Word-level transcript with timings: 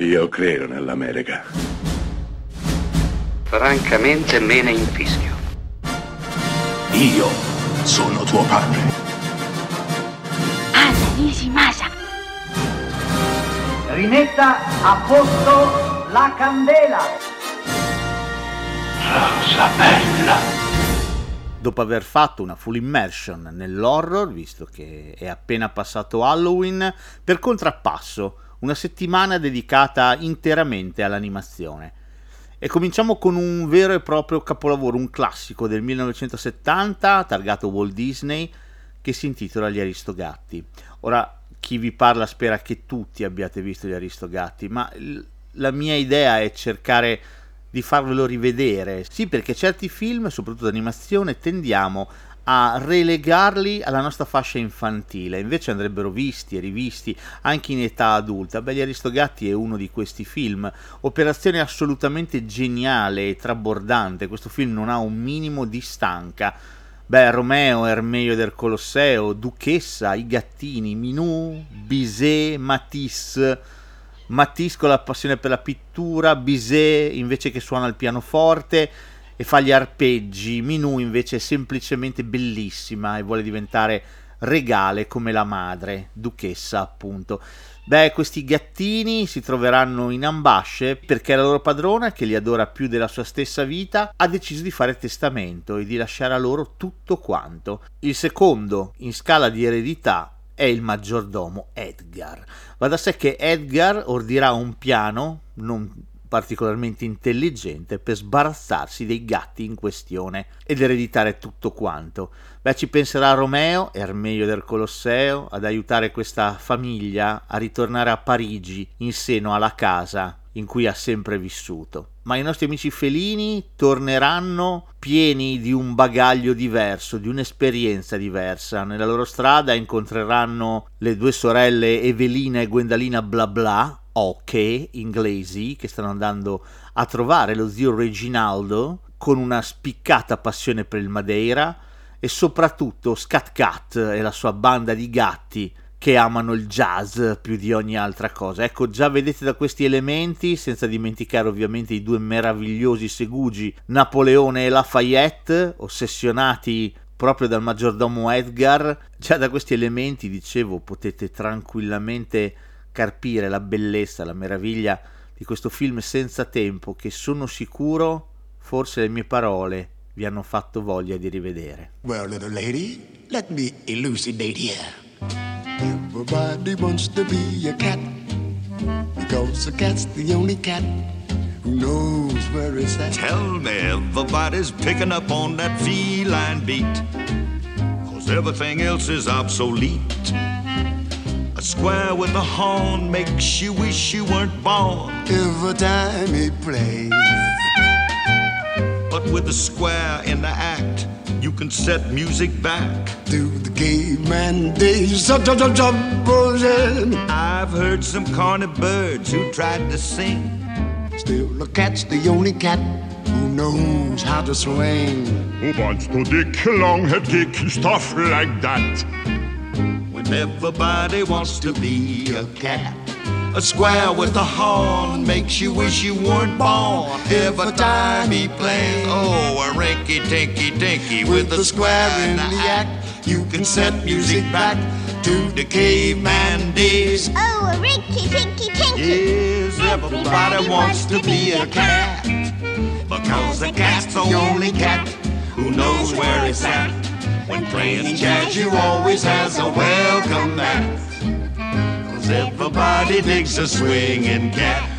Io 0.00 0.28
credo 0.28 0.68
nell'America. 0.68 1.42
Francamente 3.42 4.38
me 4.38 4.62
ne 4.62 4.70
infischio. 4.70 5.34
Io 6.92 7.26
sono 7.82 8.22
tuo 8.22 8.44
padre. 8.44 8.78
Anna 10.72 11.14
Nishimasa. 11.16 11.86
Rimetta 13.88 14.58
a 14.84 15.04
posto 15.04 16.06
la 16.12 16.32
candela. 16.36 17.00
Rosa 19.02 19.68
bella. 19.76 20.36
Dopo 21.58 21.80
aver 21.80 22.04
fatto 22.04 22.44
una 22.44 22.54
full 22.54 22.76
immersion 22.76 23.50
nell'horror, 23.52 24.32
visto 24.32 24.64
che 24.64 25.16
è 25.18 25.26
appena 25.26 25.68
passato 25.70 26.24
Halloween, 26.24 26.94
per 27.24 27.40
contrappasso 27.40 28.42
una 28.60 28.74
settimana 28.74 29.38
dedicata 29.38 30.16
interamente 30.18 31.02
all'animazione. 31.02 31.92
E 32.58 32.66
cominciamo 32.66 33.18
con 33.18 33.36
un 33.36 33.68
vero 33.68 33.92
e 33.92 34.00
proprio 34.00 34.40
capolavoro, 34.42 34.96
un 34.96 35.10
classico 35.10 35.68
del 35.68 35.80
1970, 35.82 37.24
targato 37.24 37.68
Walt 37.68 37.92
Disney, 37.92 38.50
che 39.00 39.12
si 39.12 39.26
intitola 39.26 39.70
Gli 39.70 39.78
Aristogatti. 39.78 40.64
Ora, 41.00 41.40
chi 41.60 41.78
vi 41.78 41.92
parla 41.92 42.26
spera 42.26 42.58
che 42.58 42.84
tutti 42.84 43.22
abbiate 43.22 43.62
visto 43.62 43.86
Gli 43.86 43.92
Aristogatti, 43.92 44.68
ma 44.68 44.90
la 45.52 45.70
mia 45.70 45.94
idea 45.94 46.40
è 46.40 46.50
cercare 46.52 47.20
di 47.70 47.82
farvelo 47.82 48.26
rivedere. 48.26 49.04
Sì, 49.08 49.26
perché 49.26 49.54
certi 49.54 49.88
film, 49.88 50.28
soprattutto 50.28 50.64
d'animazione, 50.64 51.38
tendiamo 51.38 52.08
a 52.50 52.80
relegarli 52.82 53.82
alla 53.82 54.00
nostra 54.00 54.24
fascia 54.24 54.56
infantile, 54.56 55.38
invece 55.38 55.70
andrebbero 55.70 56.08
visti 56.08 56.56
e 56.56 56.60
rivisti 56.60 57.14
anche 57.42 57.72
in 57.72 57.82
età 57.82 58.14
adulta. 58.14 58.62
Beh, 58.62 58.74
Gli 58.74 58.80
Aristogatti 58.80 59.50
è 59.50 59.52
uno 59.52 59.76
di 59.76 59.90
questi 59.90 60.24
film, 60.24 60.70
operazione 61.00 61.60
assolutamente 61.60 62.46
geniale 62.46 63.28
e 63.28 63.36
trabordante, 63.36 64.28
questo 64.28 64.48
film 64.48 64.72
non 64.72 64.88
ha 64.88 64.96
un 64.96 65.14
minimo 65.14 65.66
di 65.66 65.82
stanca. 65.82 66.54
Beh, 67.04 67.30
Romeo, 67.32 67.84
Ermeio 67.84 68.34
del 68.34 68.54
Colosseo, 68.54 69.34
Duchessa, 69.34 70.14
I 70.14 70.26
Gattini, 70.26 70.94
Minù, 70.94 71.66
Bizet, 71.68 72.56
Matisse, 72.56 73.60
Matisse 74.28 74.78
con 74.78 74.88
la 74.88 74.98
passione 74.98 75.36
per 75.36 75.50
la 75.50 75.58
pittura, 75.58 76.34
Bizet 76.34 77.12
invece 77.14 77.50
che 77.50 77.60
suona 77.60 77.86
il 77.86 77.94
pianoforte, 77.94 78.90
e 79.40 79.44
fa 79.44 79.60
gli 79.60 79.70
arpeggi. 79.70 80.60
Minù 80.62 80.98
invece 80.98 81.36
è 81.36 81.38
semplicemente 81.38 82.24
bellissima 82.24 83.16
e 83.16 83.22
vuole 83.22 83.44
diventare 83.44 84.02
regale 84.40 85.06
come 85.06 85.30
la 85.30 85.44
madre, 85.44 86.10
duchessa 86.12 86.80
appunto. 86.80 87.40
Beh, 87.84 88.12
questi 88.12 88.44
gattini 88.44 89.26
si 89.26 89.40
troveranno 89.40 90.10
in 90.10 90.26
ambasce 90.26 90.96
perché 90.96 91.36
la 91.36 91.42
loro 91.42 91.60
padrona, 91.60 92.12
che 92.12 92.24
li 92.24 92.34
adora 92.34 92.66
più 92.66 92.88
della 92.88 93.08
sua 93.08 93.24
stessa 93.24 93.62
vita, 93.62 94.12
ha 94.14 94.26
deciso 94.26 94.62
di 94.62 94.72
fare 94.72 94.98
testamento 94.98 95.76
e 95.76 95.86
di 95.86 95.96
lasciare 95.96 96.34
a 96.34 96.38
loro 96.38 96.74
tutto 96.76 97.16
quanto. 97.16 97.84
Il 98.00 98.16
secondo, 98.16 98.92
in 98.98 99.14
scala 99.14 99.48
di 99.48 99.64
eredità, 99.64 100.34
è 100.52 100.64
il 100.64 100.82
maggiordomo 100.82 101.68
Edgar. 101.72 102.44
Va 102.78 102.88
da 102.88 102.96
sé 102.96 103.16
che 103.16 103.36
Edgar 103.38 104.02
ordirà 104.06 104.50
un 104.50 104.76
piano, 104.76 105.42
non 105.54 105.88
particolarmente 106.28 107.04
intelligente 107.04 107.98
per 107.98 108.16
sbarazzarsi 108.16 109.06
dei 109.06 109.24
gatti 109.24 109.64
in 109.64 109.74
questione 109.74 110.46
ed 110.64 110.80
ereditare 110.80 111.38
tutto 111.38 111.72
quanto. 111.72 112.30
Beh, 112.60 112.74
ci 112.74 112.88
penserà 112.88 113.32
Romeo, 113.32 113.92
Ermeio 113.92 114.46
del 114.46 114.64
Colosseo, 114.64 115.48
ad 115.50 115.64
aiutare 115.64 116.10
questa 116.10 116.52
famiglia 116.52 117.44
a 117.46 117.56
ritornare 117.56 118.10
a 118.10 118.18
Parigi 118.18 118.86
in 118.98 119.12
seno 119.12 119.54
alla 119.54 119.74
casa 119.74 120.38
in 120.52 120.66
cui 120.66 120.86
ha 120.86 120.94
sempre 120.94 121.38
vissuto. 121.38 122.10
Ma 122.22 122.36
i 122.36 122.42
nostri 122.42 122.66
amici 122.66 122.90
felini 122.90 123.70
torneranno 123.74 124.88
pieni 124.98 125.60
di 125.60 125.72
un 125.72 125.94
bagaglio 125.94 126.52
diverso, 126.52 127.16
di 127.16 127.28
un'esperienza 127.28 128.16
diversa. 128.16 128.84
Nella 128.84 129.06
loro 129.06 129.24
strada 129.24 129.72
incontreranno 129.72 130.88
le 130.98 131.16
due 131.16 131.32
sorelle 131.32 132.02
Evelina 132.02 132.60
e 132.60 132.66
Gwendalina 132.66 133.22
bla 133.22 133.46
bla, 133.46 133.98
oche 134.18 134.88
inglesi 134.92 135.76
che 135.76 135.88
stanno 135.88 136.10
andando 136.10 136.64
a 136.94 137.06
trovare 137.06 137.54
lo 137.54 137.68
zio 137.68 137.94
Reginaldo 137.94 139.00
con 139.16 139.38
una 139.38 139.62
spiccata 139.62 140.36
passione 140.36 140.84
per 140.84 141.00
il 141.00 141.08
Madeira 141.08 141.76
e 142.20 142.28
soprattutto 142.28 143.14
Scat 143.14 143.52
Cat 143.52 143.96
e 143.96 144.20
la 144.20 144.30
sua 144.30 144.52
banda 144.52 144.94
di 144.94 145.08
gatti 145.08 145.72
che 145.98 146.16
amano 146.16 146.52
il 146.52 146.68
jazz 146.68 147.20
più 147.42 147.56
di 147.56 147.72
ogni 147.72 147.96
altra 147.96 148.30
cosa. 148.30 148.62
Ecco, 148.62 148.88
già 148.88 149.08
vedete 149.08 149.44
da 149.44 149.54
questi 149.54 149.84
elementi, 149.84 150.54
senza 150.54 150.86
dimenticare 150.86 151.48
ovviamente 151.48 151.92
i 151.92 152.04
due 152.04 152.18
meravigliosi 152.18 153.08
segugi 153.08 153.74
Napoleone 153.86 154.66
e 154.66 154.68
Lafayette, 154.68 155.74
ossessionati 155.78 156.94
proprio 157.16 157.48
dal 157.48 157.62
maggiordomo 157.62 158.30
Edgar, 158.30 158.96
già 159.16 159.36
da 159.36 159.48
questi 159.50 159.74
elementi, 159.74 160.28
dicevo, 160.28 160.78
potete 160.78 161.32
tranquillamente 161.32 162.54
carpire 162.98 163.48
la 163.48 163.60
bellezza, 163.60 164.24
la 164.24 164.32
meraviglia 164.32 165.00
di 165.36 165.44
questo 165.44 165.68
film 165.68 165.98
senza 165.98 166.44
tempo 166.44 166.96
che 166.96 167.10
sono 167.10 167.46
sicuro, 167.46 168.30
forse 168.58 169.02
le 169.02 169.08
mie 169.08 169.22
parole 169.22 169.88
vi 170.14 170.24
hanno 170.24 170.42
fatto 170.42 170.82
voglia 170.82 171.16
di 171.16 171.28
rivedere. 171.28 171.92
Well, 172.00 172.28
little 172.28 172.50
lady, 172.50 173.26
let 173.28 173.50
me 173.50 173.72
elucidate 173.84 174.58
here. 174.58 174.84
Everybody 175.78 176.74
wants 176.74 177.06
to 177.12 177.24
be 177.24 177.68
a 177.68 177.74
cat 177.76 178.00
because 179.14 179.68
a 179.68 179.72
cat's 179.76 180.04
the 180.14 180.34
only 180.34 180.56
cat 180.56 180.82
who 181.62 181.76
knows 181.76 182.50
where 182.52 182.76
it's 182.80 182.98
at. 182.98 183.12
Tell 183.12 183.60
me 183.60 183.78
everybody's 183.78 184.72
picking 184.72 185.12
up 185.12 185.30
on 185.30 185.56
that 185.58 185.80
feline 185.80 186.64
beat 186.64 187.02
cause 188.10 188.28
everything 188.28 188.82
else 188.82 189.08
is 189.08 189.28
obsolete. 189.28 190.02
A 191.68 191.70
square 191.70 192.14
with 192.14 192.34
a 192.34 192.40
horn 192.40 193.10
makes 193.10 193.60
you 193.60 193.74
wish 193.74 194.14
you 194.14 194.24
weren't 194.24 194.64
born. 194.64 195.12
Every 195.28 195.74
time 195.74 196.32
he 196.32 196.48
plays. 196.62 197.12
But 199.10 199.30
with 199.30 199.46
a 199.48 199.52
square 199.52 200.22
in 200.24 200.40
the 200.40 200.48
act, 200.48 201.06
you 201.42 201.52
can 201.52 201.70
set 201.70 202.10
music 202.10 202.62
back. 202.62 203.10
To 203.26 203.50
the 203.58 203.68
caveman 203.68 204.72
days. 204.76 205.30
I've 207.30 207.70
heard 207.70 208.02
some 208.02 208.24
corny 208.34 208.66
birds 208.66 209.30
who 209.30 209.52
tried 209.52 209.90
to 209.90 209.98
sing. 209.98 210.40
Still, 211.18 211.62
a 211.62 211.66
cat's 211.66 212.02
the 212.04 212.30
only 212.30 212.54
cat 212.54 212.78
who 213.28 213.48
knows 213.50 214.22
how 214.22 214.40
to 214.40 214.54
swing. 214.54 215.26
Who 215.60 215.78
wants 215.78 216.06
to 216.06 216.24
dick, 216.24 216.64
long-head 216.64 217.24
kick, 217.24 217.54
stuff 217.68 218.14
like 218.16 218.62
that. 218.62 219.37
Everybody 220.30 221.22
wants 221.22 221.58
to 221.60 221.72
be 221.72 222.34
a 222.36 222.44
cat. 222.54 222.94
A 223.56 223.62
square 223.62 224.12
with 224.12 224.36
a 224.36 224.44
horn 224.44 225.26
makes 225.26 225.58
you 225.58 225.72
wish 225.72 226.02
you 226.02 226.14
weren't 226.14 226.58
born. 226.58 227.18
Every 227.30 227.72
time 227.72 228.30
he 228.30 228.46
plays, 228.46 229.06
oh, 229.08 229.70
a 229.70 229.74
rinky 229.74 230.22
tinky 230.28 230.70
tinky 230.78 231.24
with, 231.24 231.50
a 231.52 231.64
square 231.64 232.10
in 232.28 232.36
the 232.36 232.42
act. 232.42 233.26
You 233.26 233.46
can 233.46 233.64
set 233.64 234.04
music 234.04 234.42
back 234.52 234.76
to 235.24 235.50
the 235.52 235.64
caveman 235.64 236.74
days. 236.74 237.30
Oh, 237.34 237.72
a 237.72 237.76
rinky 237.78 238.28
tinky 238.30 238.70
tinky. 238.74 239.00
Yes, 239.00 239.80
everybody 239.80 240.68
wants 240.68 241.06
to 241.06 241.22
be 241.22 241.52
a 241.52 241.66
cat. 241.66 242.22
Because 243.08 243.60
the 243.60 243.72
cat's 243.72 244.12
the 244.12 244.20
only 244.34 244.72
cat 244.72 245.08
who 245.56 245.70
knows 245.70 246.12
where 246.14 246.44
it's 246.44 246.62
at. 246.64 246.77
Playing 247.70 248.16
jazz, 248.16 248.56
you 248.56 248.70
always 248.70 249.22
has 249.22 249.58
a 249.58 249.68
welcome 249.68 250.56
mat. 250.56 250.98
Cause 252.10 252.30
everybody 252.30 253.20
digs 253.20 253.58
a 253.58 253.68
swinging 253.68 254.50
cat. 254.52 254.97